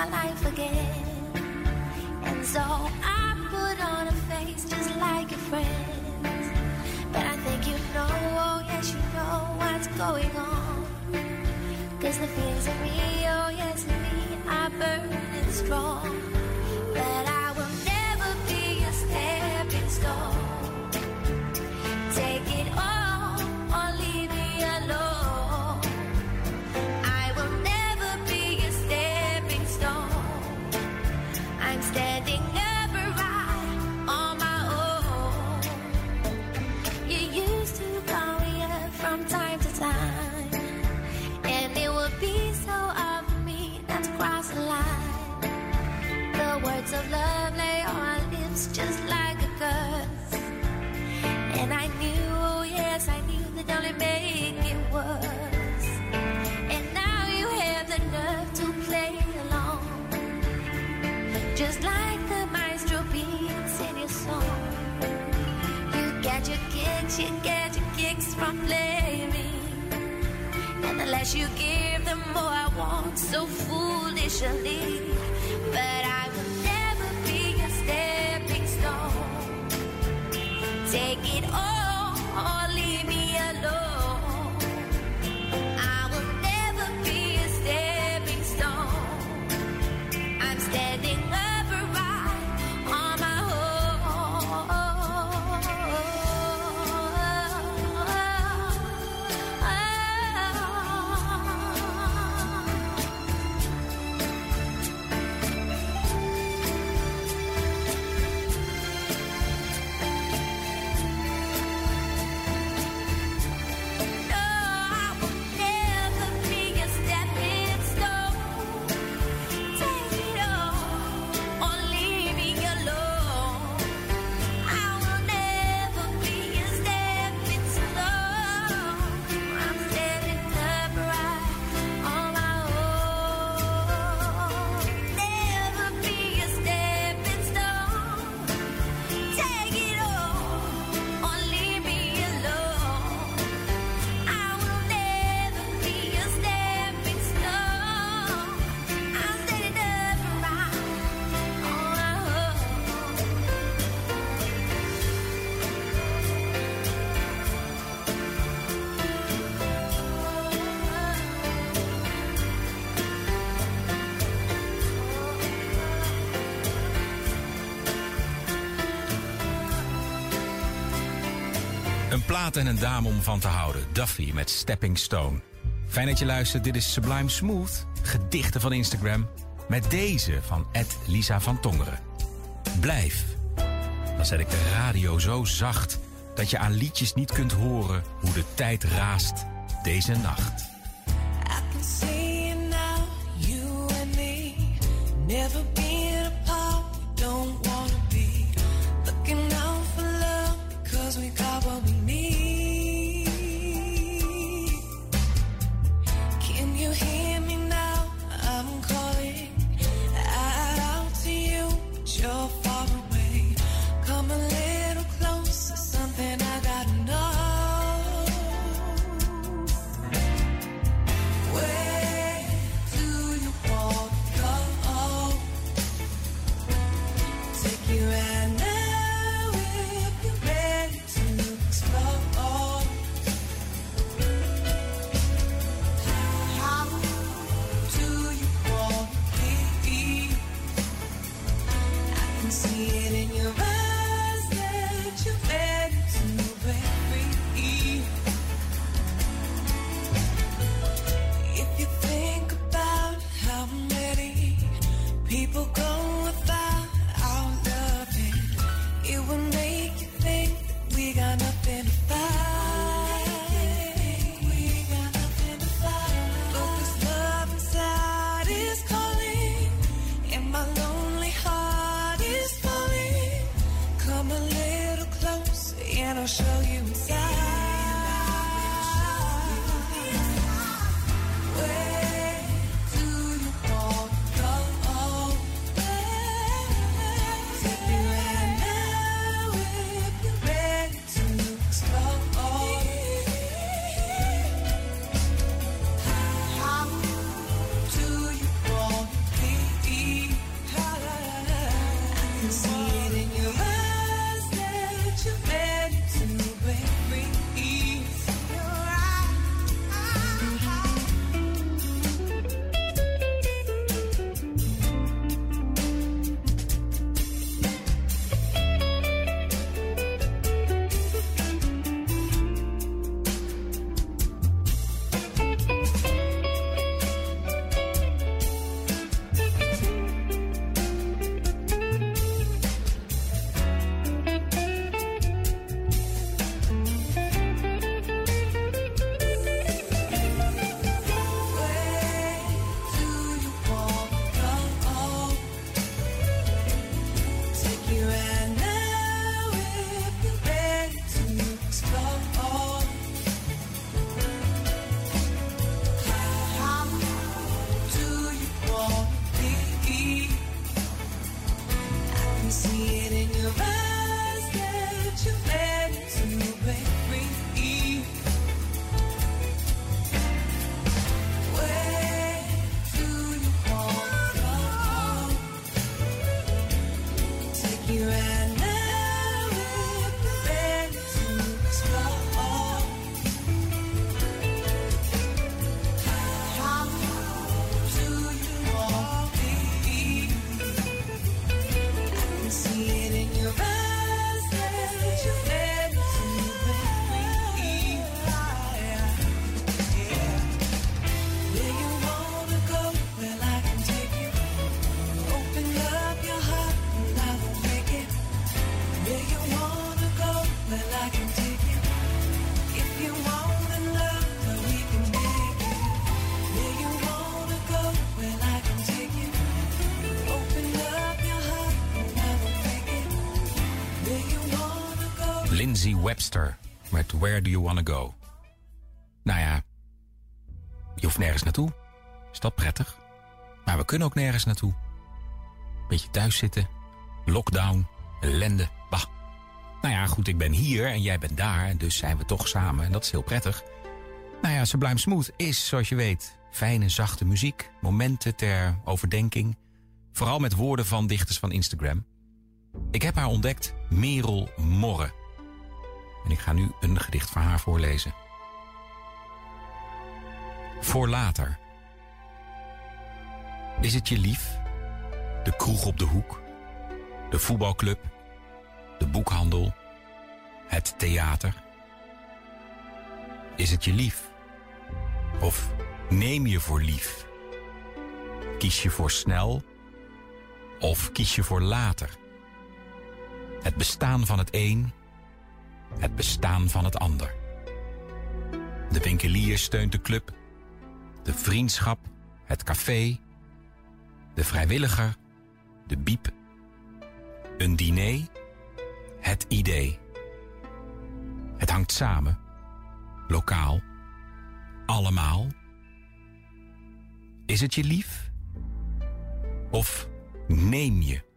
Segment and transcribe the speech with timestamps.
[0.00, 1.04] My life again
[2.24, 6.46] And so I put on a face just like your friends
[7.12, 8.06] but I think you know,
[8.44, 10.86] oh yes, you know what's going on.
[12.00, 16.08] Cause the feelings in me, oh yes, in me are burning strong.
[16.94, 20.39] But I will never be a stepping stone.
[46.92, 50.42] Of love lay on my lips just like a curse,
[51.60, 55.88] and I knew, oh yes, I knew that only make it worse.
[56.74, 59.82] And now you have the nerve to play along,
[61.54, 64.60] just like the maestro beats in your song.
[65.94, 69.62] You get your kicks, you get your kicks from blaming.
[70.86, 75.02] And the less you give, the more I want so foolishly.
[75.72, 76.09] But I
[172.30, 173.86] plaat en een dame om van te houden.
[173.92, 175.40] Duffy met Stepping Stone.
[175.88, 176.64] Fijn dat je luistert.
[176.64, 177.86] Dit is Sublime Smooth.
[178.02, 179.28] Gedichten van Instagram.
[179.68, 181.98] Met deze van Ed Lisa van Tongeren.
[182.80, 183.24] Blijf.
[184.16, 185.98] Dan zet ik de radio zo zacht
[186.34, 189.46] dat je aan liedjes niet kunt horen hoe de tijd raast
[189.82, 190.69] deze nacht.
[426.10, 428.14] Webster met Where Do You Wanna Go?
[429.22, 429.62] Nou ja,
[430.96, 431.72] je hoeft nergens naartoe.
[432.32, 432.96] Is dat prettig?
[433.64, 434.74] Maar we kunnen ook nergens naartoe.
[435.88, 436.68] Beetje thuis zitten,
[437.24, 437.86] lockdown,
[438.20, 439.04] ellende, bah.
[439.82, 442.84] Nou ja, goed, ik ben hier en jij bent daar, dus zijn we toch samen
[442.84, 443.62] en dat is heel prettig.
[444.42, 449.56] Nou ja, Sublime Smooth is, zoals je weet, fijne, zachte muziek, momenten ter overdenking.
[450.12, 452.06] Vooral met woorden van dichters van Instagram.
[452.90, 455.19] Ik heb haar ontdekt, Merel Morre.
[456.24, 458.14] En ik ga nu een gedicht van haar voorlezen.
[460.80, 461.58] Voor later.
[463.80, 464.58] Is het je lief?
[465.44, 466.42] De kroeg op de hoek?
[467.30, 468.00] De voetbalclub?
[468.98, 469.74] De boekhandel?
[470.66, 471.54] Het theater?
[473.56, 474.30] Is het je lief?
[475.40, 475.68] Of
[476.08, 477.26] neem je voor lief?
[478.58, 479.62] Kies je voor snel?
[480.80, 482.10] Of kies je voor later?
[483.62, 484.92] Het bestaan van het een,
[485.98, 487.34] het bestaan van het ander.
[488.90, 490.32] De winkelier steunt de club,
[491.22, 491.98] de vriendschap,
[492.44, 493.20] het café,
[494.34, 495.16] de vrijwilliger,
[495.86, 496.30] de biep,
[497.58, 498.20] een diner,
[499.20, 499.98] het idee.
[501.56, 502.38] Het hangt samen,
[503.28, 503.80] lokaal,
[504.86, 505.46] allemaal.
[507.46, 508.30] Is het je lief?
[509.70, 510.08] Of
[510.48, 511.28] neem je?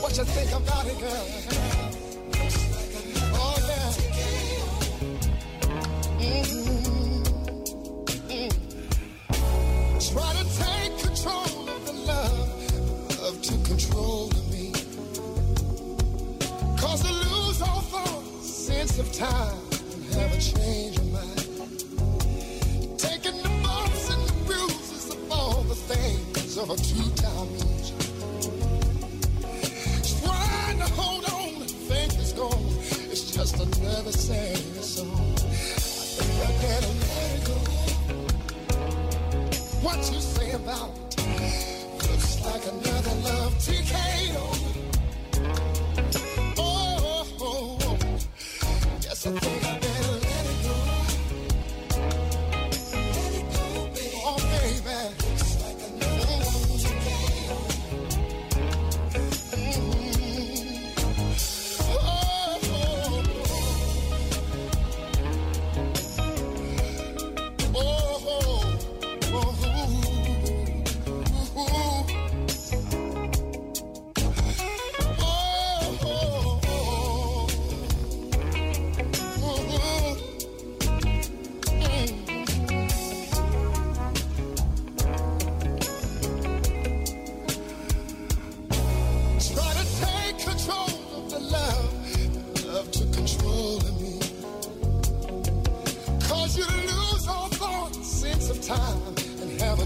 [0.00, 1.26] What you think about it, girl?
[3.34, 3.90] Oh, yeah.
[6.20, 7.24] Mhm.
[8.30, 8.52] Mm.
[10.12, 12.48] Try to take control of the love,
[13.22, 14.72] love to control me.
[16.78, 19.65] Cause I lose all thought, sense of time,
[26.68, 27.94] of two-time loser.
[30.20, 32.66] Trying to hold on think it's gone.
[33.10, 35.10] It's just another sad song.
[35.10, 37.56] I think I better let it go.
[39.82, 41.05] What you say about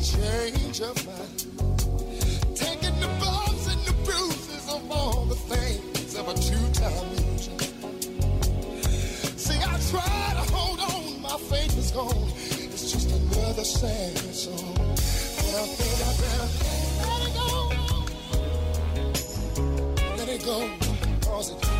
[0.02, 1.44] change of mind.
[2.56, 7.58] Taking the bumps and the bruises of all the things of a two-time loser.
[9.36, 12.32] See, I try to hold on, my faith is gone.
[12.72, 14.74] It's just another sad song.
[14.74, 16.48] But I think I better
[17.06, 17.50] let it go.
[20.16, 20.58] Let it go.
[21.28, 21.79] Cause it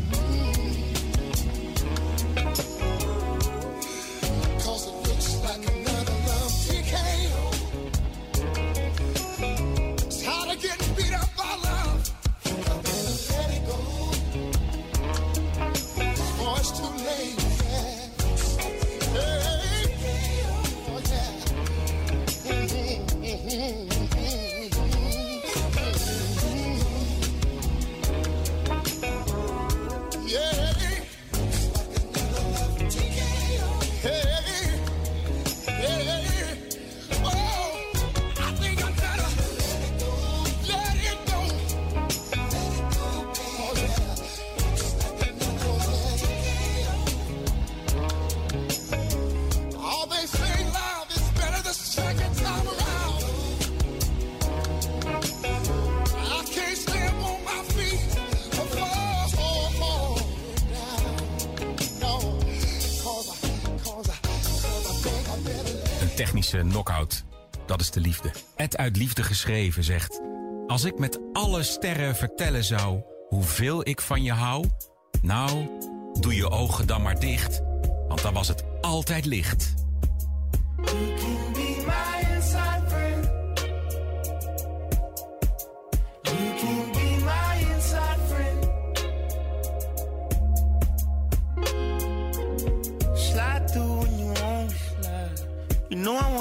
[66.51, 67.23] technische knockout.
[67.65, 68.31] Dat is de liefde.
[68.55, 70.21] Ed uit liefde geschreven zegt...
[70.67, 74.69] Als ik met alle sterren vertellen zou hoeveel ik van je hou...
[75.21, 75.69] Nou,
[76.19, 77.61] doe je ogen dan maar dicht.
[78.07, 79.73] Want dan was het altijd licht.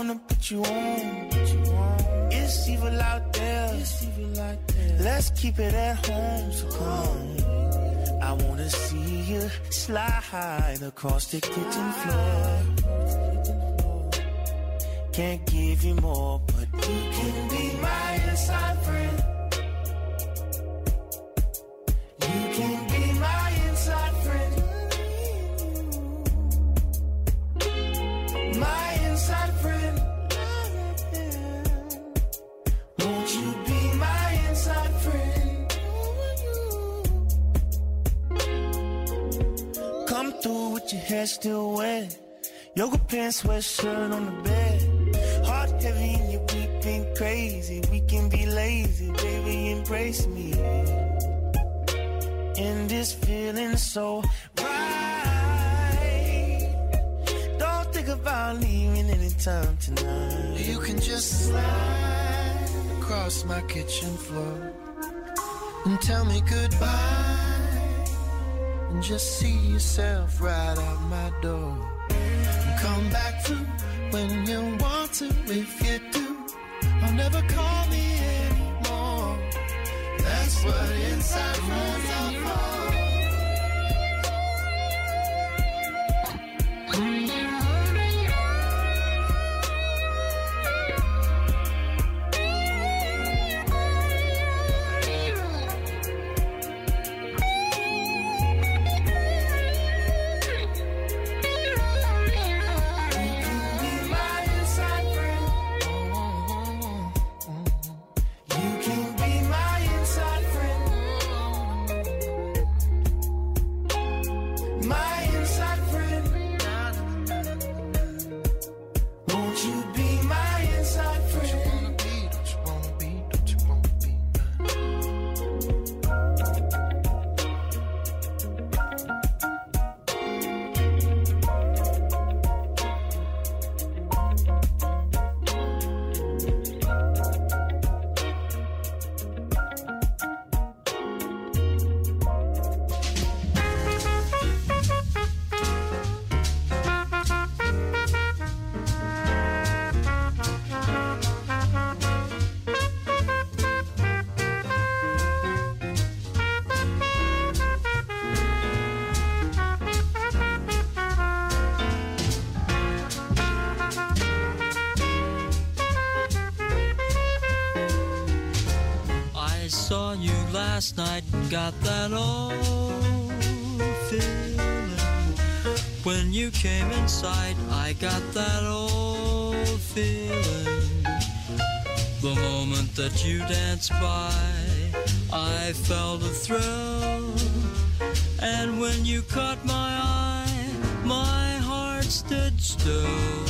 [0.01, 1.29] Wanna put you on.
[2.33, 3.71] It's evil out there.
[5.01, 6.53] Let's keep it at home.
[6.53, 7.37] So come.
[8.23, 12.47] I wanna see you slide across the kitchen floor.
[15.13, 19.40] Can't give you more, but you can be my inside friend.
[41.11, 42.17] Hair still wet.
[42.77, 44.81] Yoga pants, sweatshirt on the bed.
[45.45, 47.83] Heart heavy and you're weeping crazy.
[47.91, 50.53] We can be lazy, baby, embrace me.
[52.65, 54.23] And this feeling so
[54.59, 54.99] right.
[57.59, 60.61] Don't think about leaving anytime tonight.
[60.61, 64.73] You can just slide across my kitchen floor
[65.87, 67.50] and tell me goodbye.
[69.01, 71.75] Just see yourself right out my door.
[72.81, 73.67] Come back through
[74.11, 76.37] when you want to, if you do.
[77.03, 79.39] I'll never call me anymore.
[80.19, 82.20] That's what inside friends are
[169.91, 174.89] saw you last night and got that old feeling.
[176.05, 181.03] When you came inside, I got that old feeling.
[182.23, 184.33] The moment that you danced by,
[185.33, 187.35] I felt a thrill.
[188.41, 190.71] And when you caught my eye,
[191.05, 193.45] my heart stood still.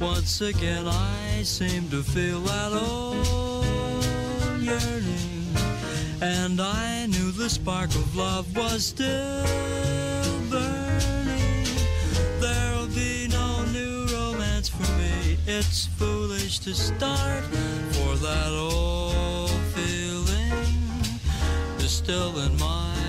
[0.00, 5.29] Once again, I seem to feel that old yearning.
[6.42, 9.44] And I knew the spark of love was still
[10.48, 11.66] burning.
[12.40, 15.36] There'll be no new romance for me.
[15.46, 17.44] It's foolish to start,
[17.92, 21.10] for that old feeling
[21.78, 22.99] is still in my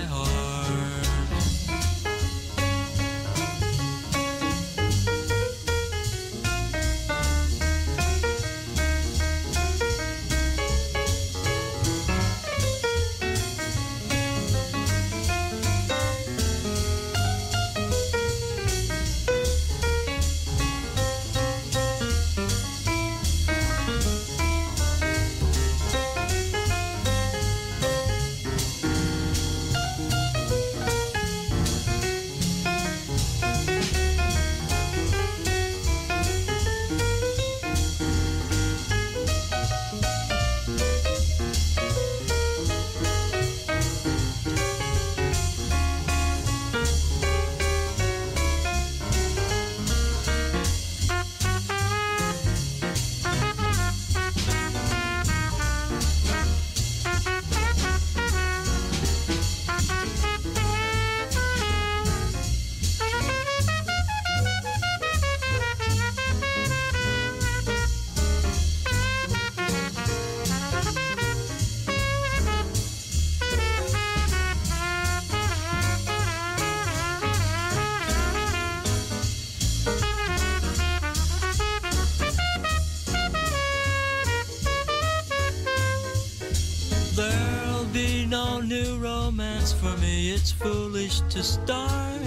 [89.82, 90.32] for me.
[90.34, 92.22] It's foolish to start,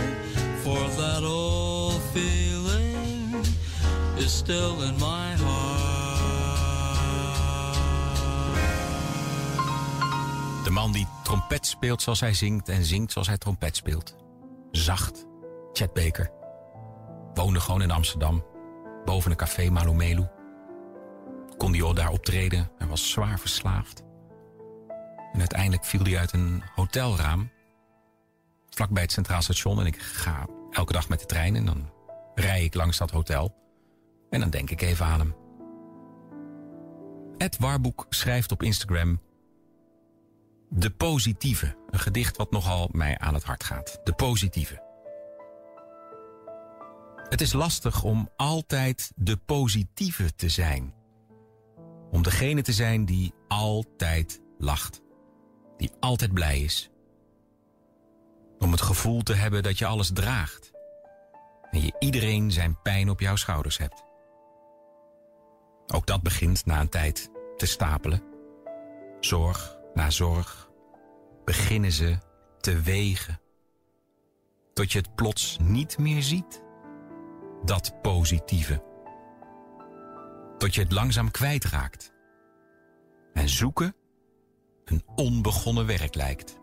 [0.63, 3.45] for that old feeling
[4.17, 5.83] is still in my heart.
[10.63, 14.15] De man die trompet speelt zoals hij zingt en zingt zoals hij trompet speelt.
[14.71, 15.25] Zacht.
[15.73, 16.31] Chet Baker.
[17.33, 18.43] Woonde gewoon in Amsterdam.
[19.05, 20.27] Boven een café Malumelu.
[21.57, 24.03] Kon die al daar optreden en was zwaar verslaafd.
[25.35, 27.51] En uiteindelijk viel hij uit een hotelraam.
[28.69, 29.79] Vlakbij het Centraal Station.
[29.79, 31.89] En ik ga elke dag met de trein en dan
[32.35, 33.55] rij ik langs dat hotel.
[34.29, 35.35] En dan denk ik even aan hem.
[37.37, 39.21] Ed Warboek schrijft op Instagram...
[40.69, 41.77] De positieve.
[41.89, 43.99] Een gedicht wat nogal mij aan het hart gaat.
[44.03, 44.83] De positieve.
[47.29, 50.93] Het is lastig om altijd de positieve te zijn.
[52.11, 55.03] Om degene te zijn die altijd lacht.
[55.77, 56.89] Die altijd blij is.
[58.59, 60.71] Om het gevoel te hebben dat je alles draagt.
[61.71, 64.03] En je iedereen zijn pijn op jouw schouders hebt.
[65.87, 68.23] Ook dat begint na een tijd te stapelen.
[69.19, 70.69] Zorg na zorg
[71.45, 72.17] beginnen ze
[72.59, 73.39] te wegen.
[74.73, 76.63] Tot je het plots niet meer ziet.
[77.63, 78.83] Dat positieve.
[80.57, 82.13] Tot je het langzaam kwijtraakt.
[83.33, 83.95] En zoeken
[84.85, 86.57] een onbegonnen werk lijkt.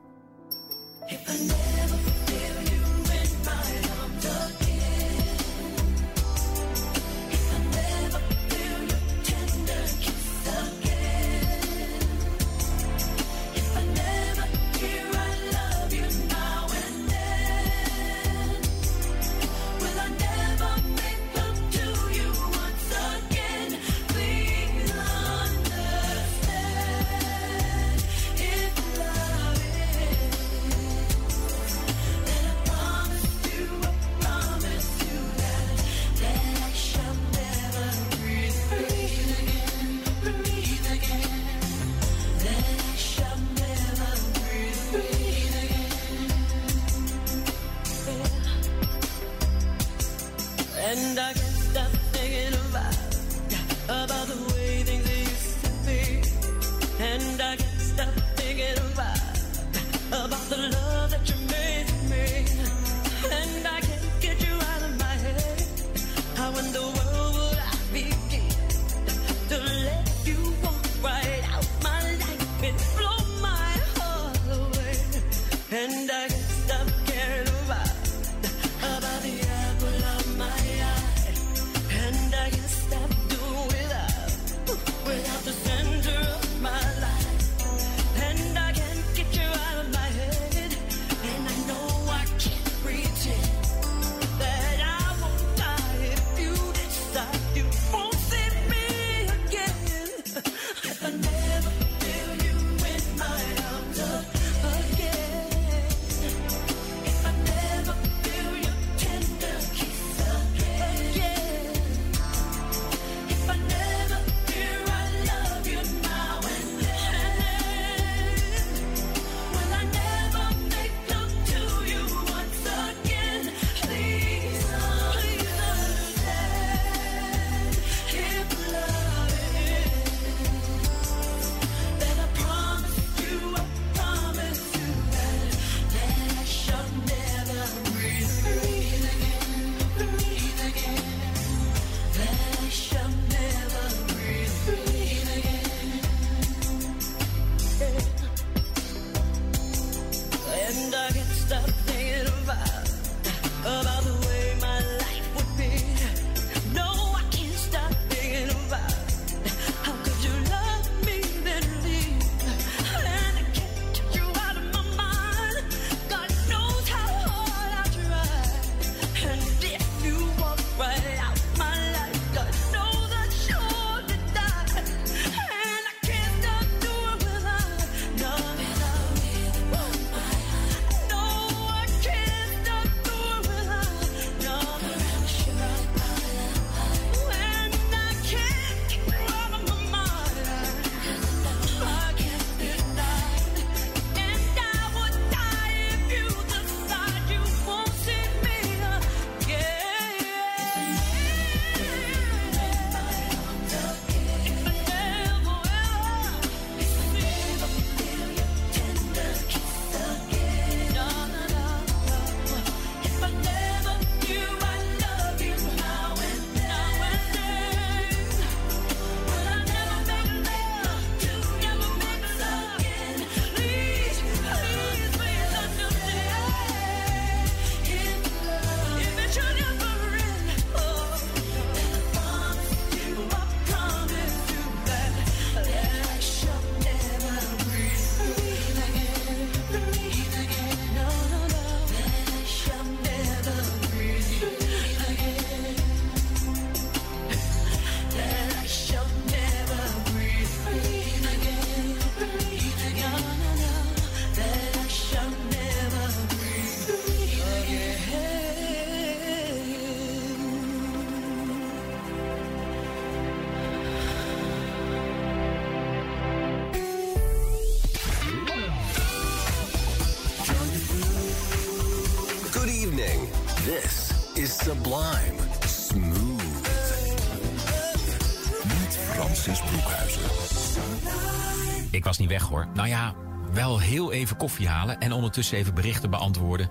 [282.75, 283.15] Nou ja,
[283.53, 286.71] wel heel even koffie halen en ondertussen even berichten beantwoorden.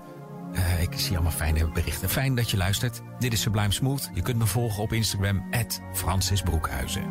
[0.52, 2.08] Eh, ik zie allemaal fijne berichten.
[2.08, 3.02] Fijn dat je luistert.
[3.18, 4.10] Dit is Sublime Smooth.
[4.14, 5.44] Je kunt me volgen op Instagram,
[5.92, 7.04] Francis Broekhuizen.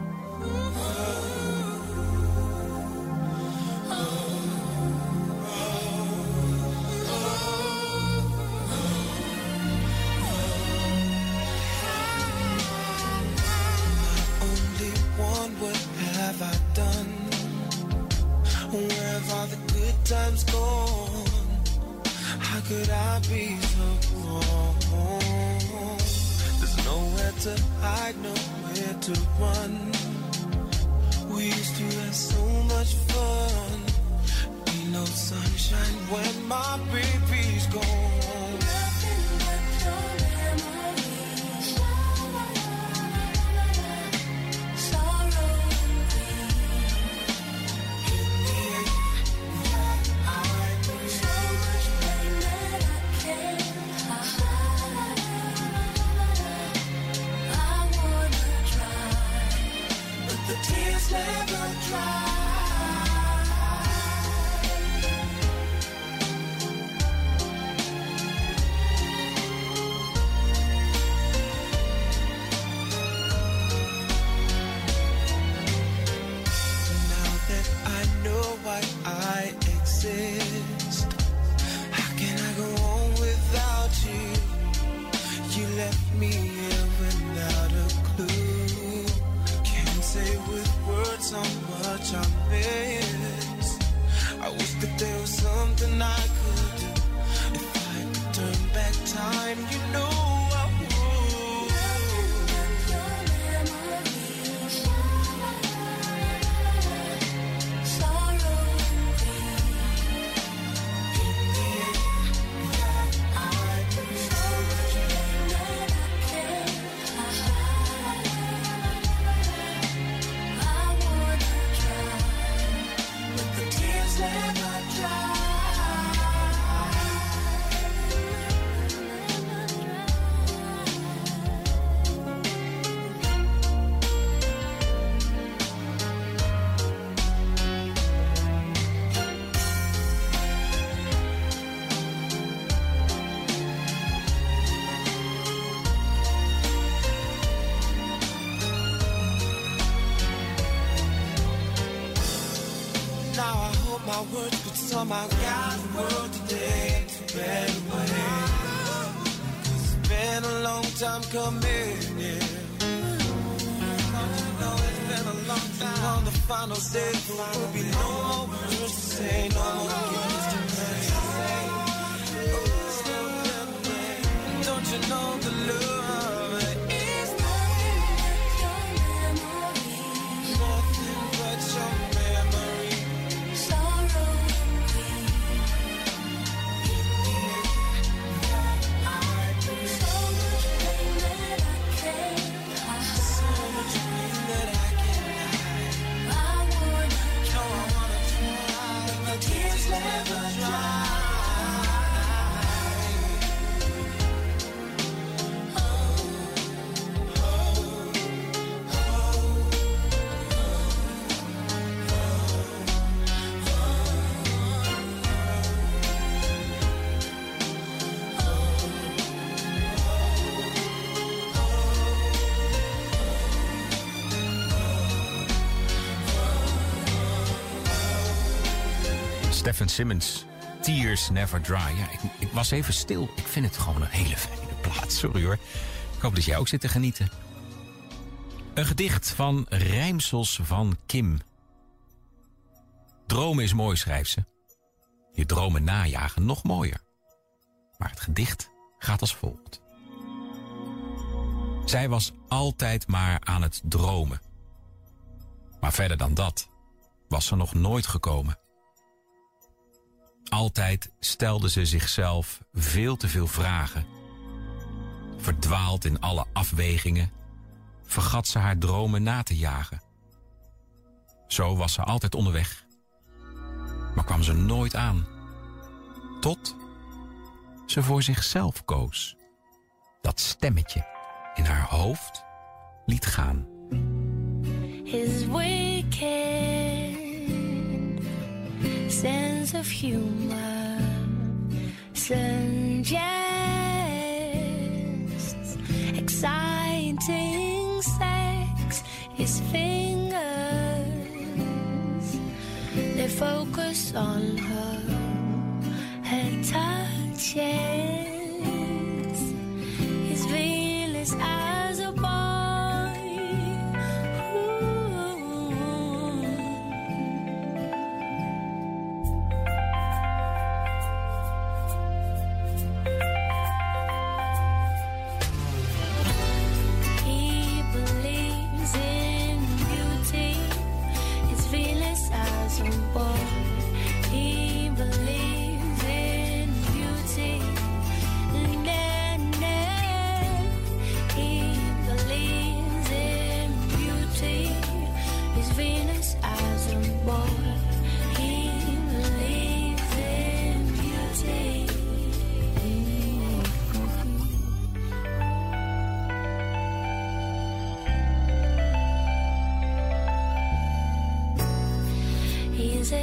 [99.56, 99.81] Time, you
[229.62, 230.46] Stephen Simmons,
[230.82, 231.76] Tears Never Dry.
[231.76, 233.30] Ja, ik, ik was even stil.
[233.36, 235.20] Ik vind het gewoon een hele fijne plaats.
[235.20, 235.58] Sorry hoor.
[236.16, 237.30] Ik hoop dat jij ook zit te genieten.
[238.74, 241.40] Een gedicht van Rijmsels van Kim.
[243.28, 244.46] Dromen is mooi, schrijft ze.
[245.34, 247.02] Je dromen najagen nog mooier.
[247.98, 249.82] Maar het gedicht gaat als volgt.
[251.86, 254.42] Zij was altijd maar aan het dromen.
[255.80, 256.70] Maar verder dan dat
[257.28, 258.61] was ze nog nooit gekomen.
[260.50, 264.06] Altijd stelde ze zichzelf veel te veel vragen.
[265.38, 267.32] Verdwaald in alle afwegingen,
[268.04, 270.02] vergat ze haar dromen na te jagen.
[271.48, 272.86] Zo was ze altijd onderweg,
[274.16, 275.28] maar kwam ze nooit aan.
[276.40, 276.76] Tot
[277.86, 279.36] ze voor zichzelf koos.
[280.22, 281.06] Dat stemmetje
[281.56, 282.44] in haar hoofd
[283.06, 283.68] liet gaan.
[285.04, 285.46] His
[289.72, 291.00] sense of humor
[292.14, 293.18] suggests
[296.16, 299.04] exciting sex.
[299.34, 300.42] His fingers
[303.16, 305.00] they focus on her,
[306.24, 308.31] her touches.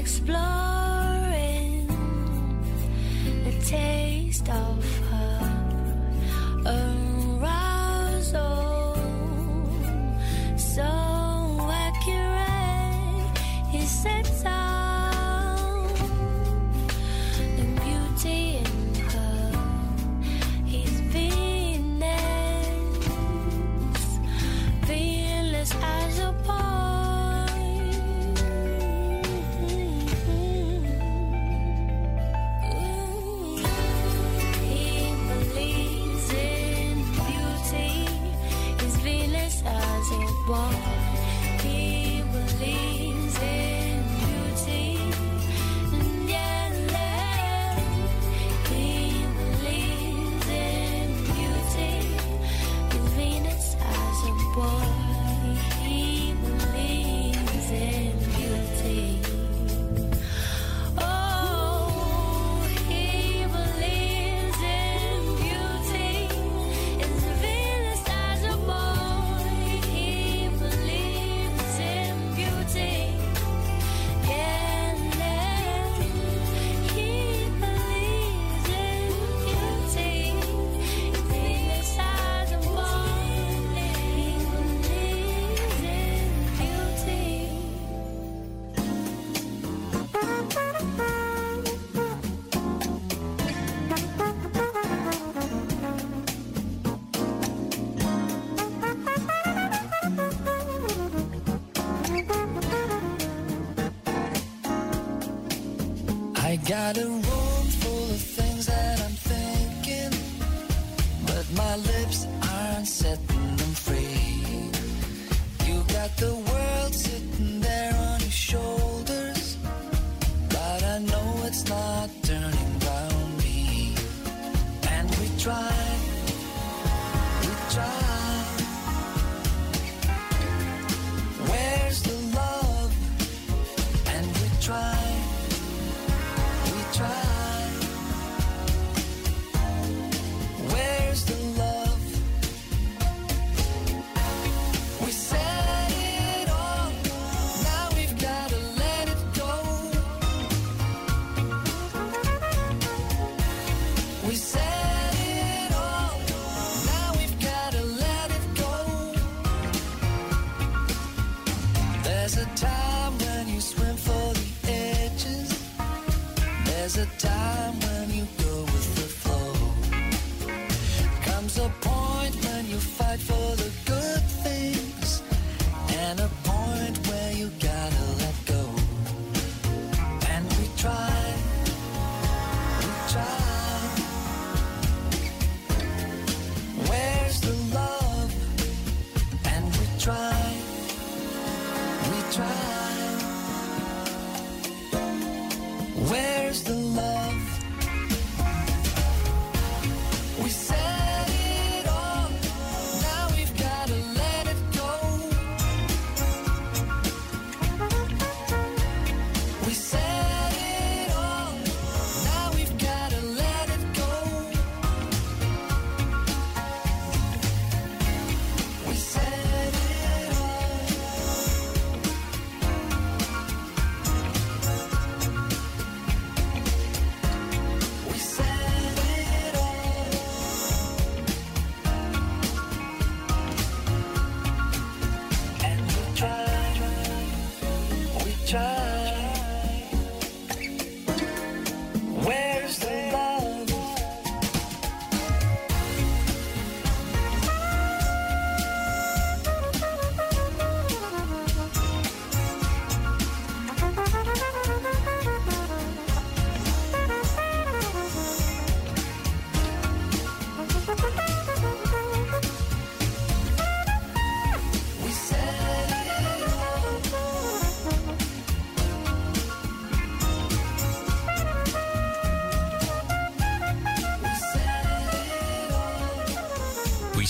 [0.09, 0.68] explode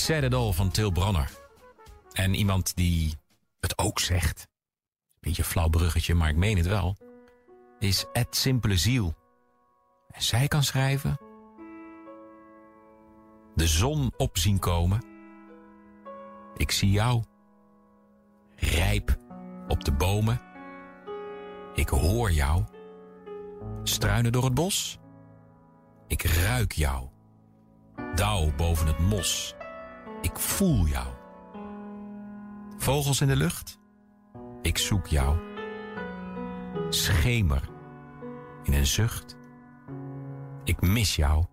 [0.09, 1.31] Said It All van Til Branner.
[2.13, 3.15] En iemand die
[3.61, 4.49] het ook zegt,
[5.21, 6.97] beetje een flauw bruggetje, maar ik meen het wel,
[7.79, 9.15] is Ed Simpele Ziel.
[10.11, 11.21] En zij kan schrijven...
[13.55, 15.05] De zon op zien komen.
[16.57, 17.23] Ik zie jou.
[18.57, 19.17] Rijp
[19.67, 20.41] op de bomen.
[21.75, 22.65] Ik hoor jou.
[23.83, 24.99] Struinen door het bos.
[26.07, 27.09] Ik ruik jou.
[28.15, 29.57] Dauw boven het mos.
[30.21, 31.07] Ik voel jou.
[32.77, 33.79] Vogels in de lucht.
[34.63, 35.39] Ik zoek jou.
[36.89, 37.69] Schemer
[38.63, 39.37] in een zucht.
[40.65, 41.45] Ik mis jou.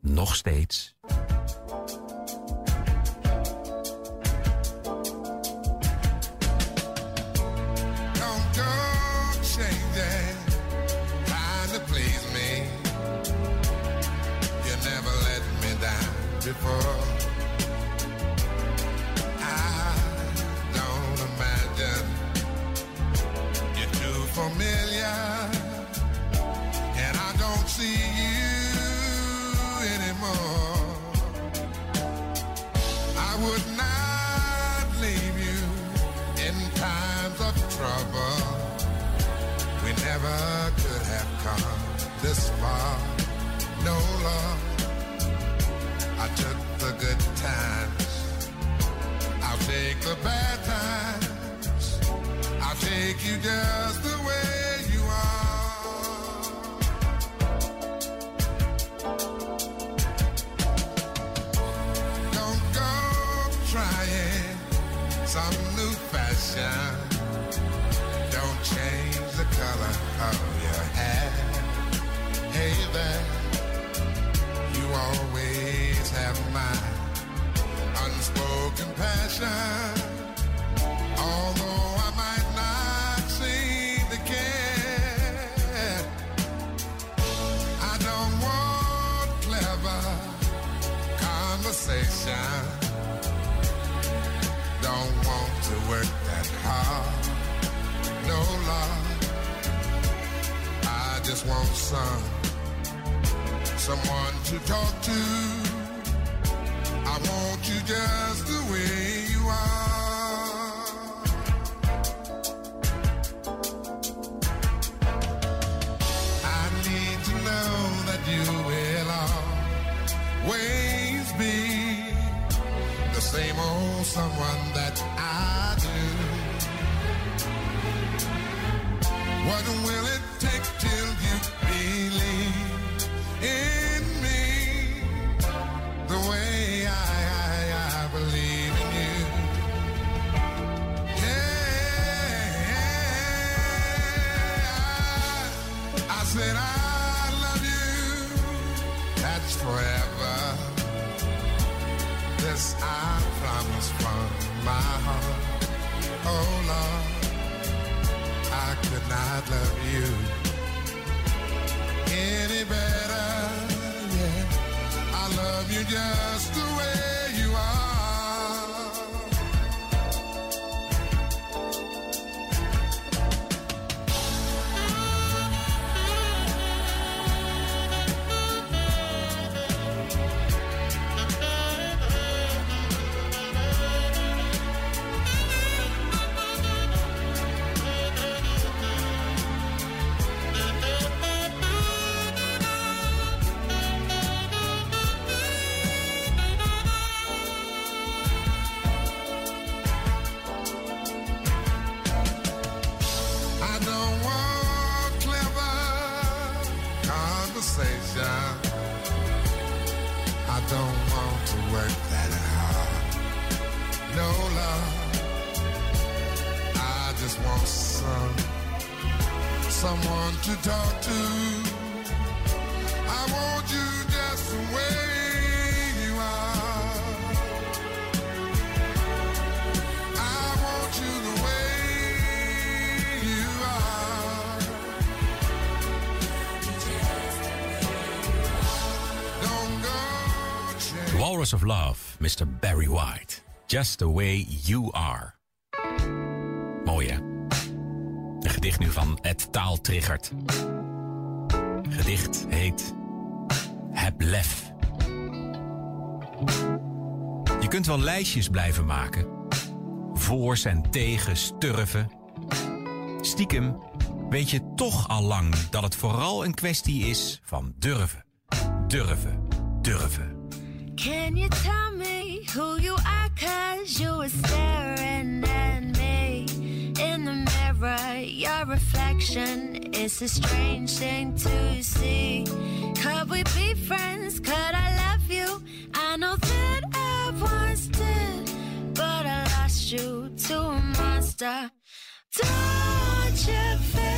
[0.00, 0.96] Nog steeds.
[46.26, 48.38] I took the good times.
[49.44, 52.00] I'll take the bad times.
[52.60, 53.85] I'll take you just
[103.86, 105.12] someone to talk to.
[107.06, 108.55] I want you just
[124.16, 126.00] someone that I do.
[129.48, 131.36] What will it take till you
[131.68, 133.00] believe
[133.58, 134.44] in me
[136.08, 136.90] the way I,
[137.44, 139.16] I, I believe in you?
[141.22, 141.68] Yeah,
[146.08, 146.60] I said I
[147.44, 147.86] love you.
[149.22, 150.45] That's forever.
[152.56, 154.28] This I promise from
[154.64, 155.40] my heart.
[156.24, 157.04] Oh Lord,
[158.50, 160.08] I could not love you
[162.08, 163.28] any better.
[164.16, 164.40] Yeah,
[165.20, 166.35] I love you just
[220.46, 221.10] to talk to.
[223.08, 224.96] I want you just the way
[226.04, 227.00] you are.
[230.16, 231.68] I want you the way
[233.26, 234.60] you are.
[239.42, 241.18] Don't go.
[241.18, 242.46] Walrus of Love, Mr.
[242.60, 243.40] Barry White.
[243.66, 245.35] Just the way you are.
[248.66, 250.32] Gedicht nu van Ed Taal Triggert.
[251.88, 252.94] Gedicht heet
[253.92, 254.72] Heb lef.
[257.60, 259.26] Je kunt wel lijstjes blijven maken.
[260.12, 262.10] Voor's en tegen sturven.
[263.20, 263.78] Stiekem
[264.28, 268.24] weet je toch al lang dat het vooral een kwestie is van durven.
[268.86, 269.48] Durven,
[269.82, 270.48] durven.
[270.94, 273.16] Can you tell me who you are?
[273.88, 275.65] You staring at
[277.80, 278.18] mirror.
[278.18, 282.44] Your reflection is a strange thing to see.
[283.00, 284.40] Could we be friends?
[284.40, 285.62] Could I love you?
[285.94, 288.50] I know that I once did,
[288.94, 291.70] but I lost you to a monster.
[292.34, 294.15] Don't you fade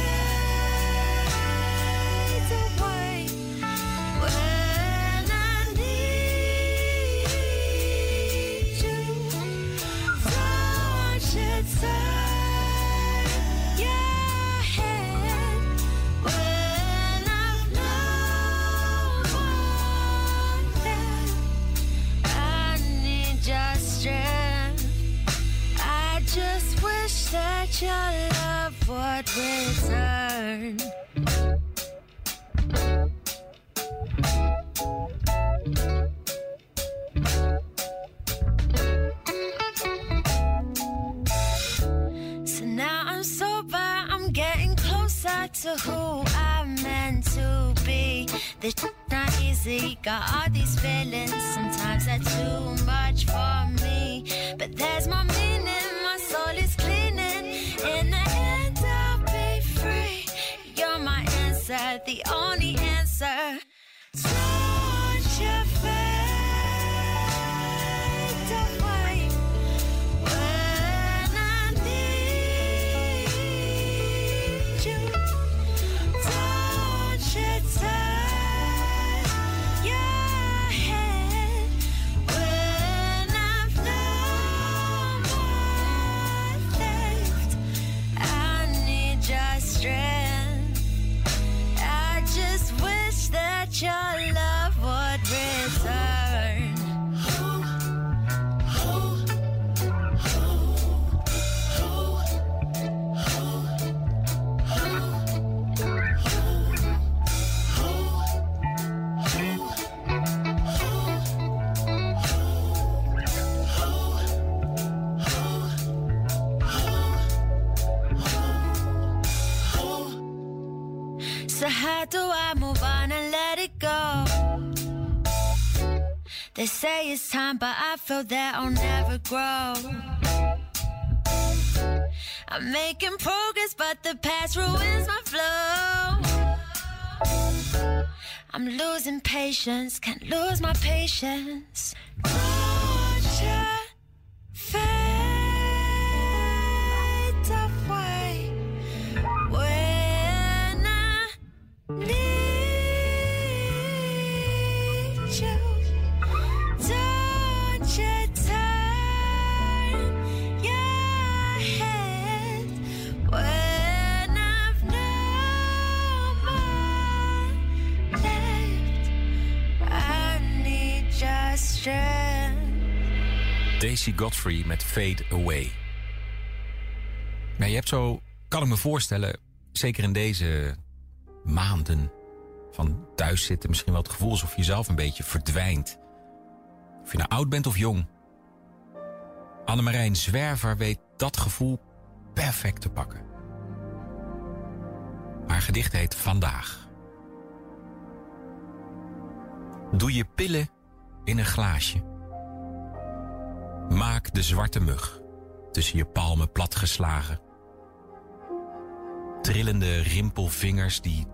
[42.45, 48.26] So now I'm sober, I'm getting closer to who I'm meant to be.
[48.61, 48.74] This
[49.11, 51.32] not easy, got all these feelings.
[51.55, 54.24] Sometimes they're too much for me.
[54.59, 55.68] But there's my meaning,
[61.69, 64.47] answer, the only answer.
[127.57, 129.74] But I feel that I'll never grow.
[132.49, 136.18] I'm making progress, but the past ruins my flow.
[138.51, 141.94] I'm losing patience, can't lose my patience.
[173.78, 175.70] Daisy Godfrey met Fade Away.
[177.59, 179.39] Je hebt zo, kan ik me voorstellen,
[179.72, 180.76] zeker in deze
[181.45, 182.12] maanden
[182.72, 185.99] van thuis zitten, misschien wel het gevoel alsof je zelf een beetje verdwijnt.
[187.03, 188.07] Of je nou oud bent of jong.
[189.64, 191.80] Annemarijn Zwerver weet dat gevoel
[192.34, 193.20] perfect te pakken.
[195.47, 196.89] Haar gedicht heet Vandaag.
[199.93, 200.68] Doe je pillen
[201.29, 202.03] in een glaasje.
[203.89, 205.20] Maak de zwarte mug
[205.72, 207.41] tussen je palmen platgeslagen.
[209.43, 211.26] Trillende rimpelvingers die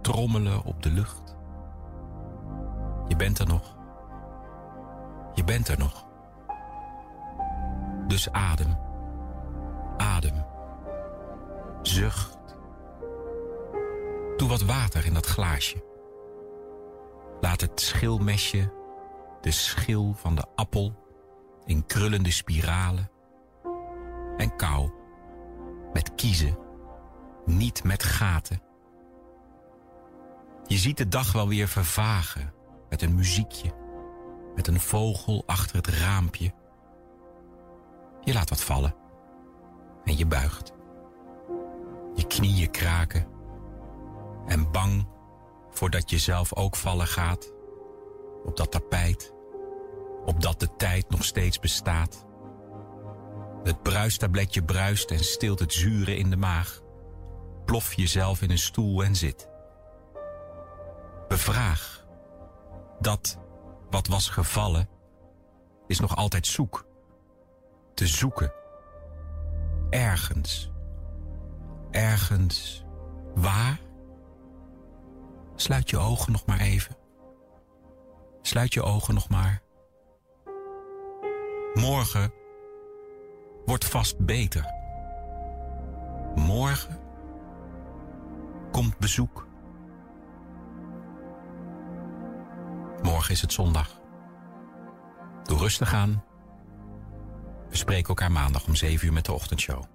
[0.00, 1.36] trommelen op de lucht.
[3.08, 3.76] Je bent er nog.
[5.34, 6.06] Je bent er nog.
[8.06, 8.78] Dus adem.
[9.96, 10.44] Adem.
[11.82, 12.38] Zucht.
[14.36, 15.84] Doe wat water in dat glaasje.
[17.40, 18.82] Laat het schilmesje
[19.44, 20.94] de schil van de appel
[21.64, 23.10] in krullende spiralen
[24.36, 24.90] en kou
[25.92, 26.58] met kiezen,
[27.44, 28.62] niet met gaten.
[30.66, 32.52] Je ziet de dag wel weer vervagen
[32.88, 33.72] met een muziekje,
[34.54, 36.52] met een vogel achter het raampje.
[38.20, 38.94] Je laat wat vallen
[40.04, 40.72] en je buigt.
[42.14, 43.26] Je knieën kraken
[44.46, 45.08] en bang
[45.70, 47.52] voordat je zelf ook vallen gaat
[48.44, 49.33] op dat tapijt,
[50.24, 52.26] opdat de tijd nog steeds bestaat.
[53.62, 56.80] Het bruistabletje bruist en stilt het zure in de maag.
[57.64, 59.48] Plof jezelf in een stoel en zit.
[61.28, 62.06] Bevraag.
[63.00, 63.38] Dat
[63.90, 64.88] wat was gevallen
[65.86, 66.86] is nog altijd zoek.
[67.94, 68.52] Te zoeken.
[69.90, 70.70] Ergens.
[71.90, 72.84] Ergens.
[73.34, 73.80] Waar?
[75.56, 76.96] Sluit je ogen nog maar even.
[78.42, 79.63] Sluit je ogen nog maar.
[81.74, 82.32] Morgen
[83.64, 84.64] wordt vast beter.
[86.34, 87.00] Morgen
[88.70, 89.46] komt bezoek.
[93.02, 94.00] Morgen is het zondag.
[95.42, 96.24] Doe rustig aan.
[97.68, 99.93] We spreken elkaar maandag om 7 uur met de ochtendshow.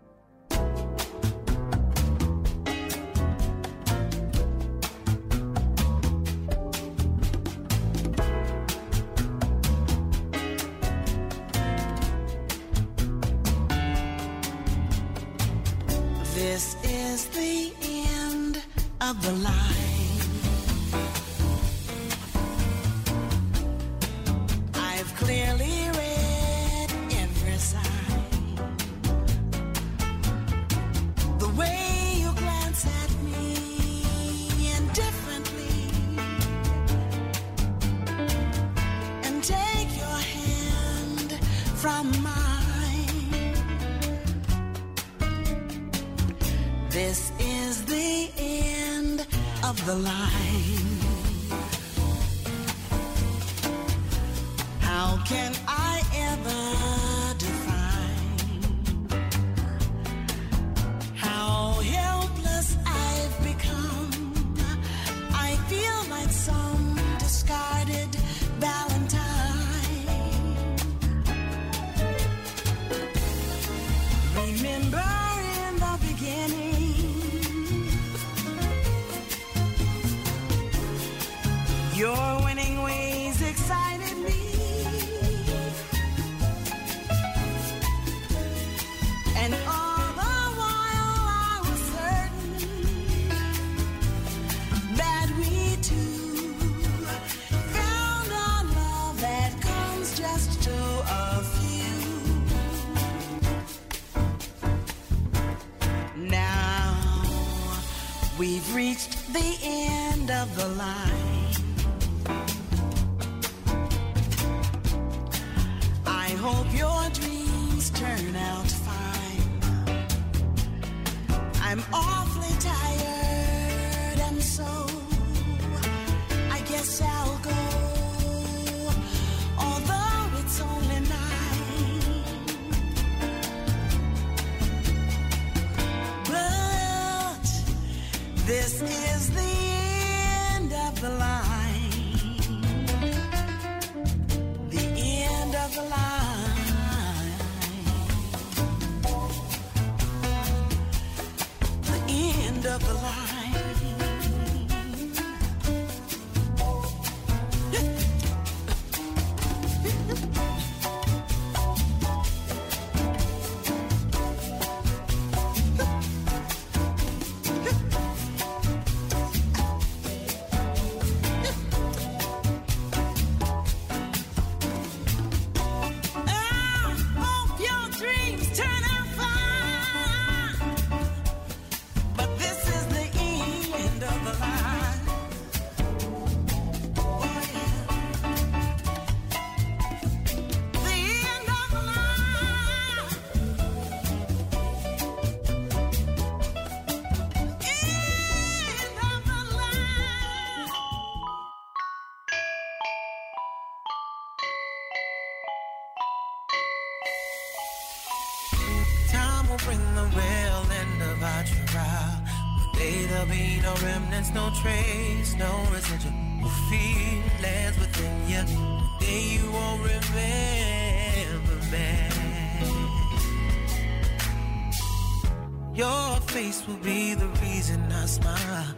[226.69, 228.75] will be the reason I smile.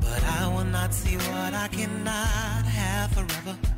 [0.00, 3.73] But I will not see what I cannot have forever.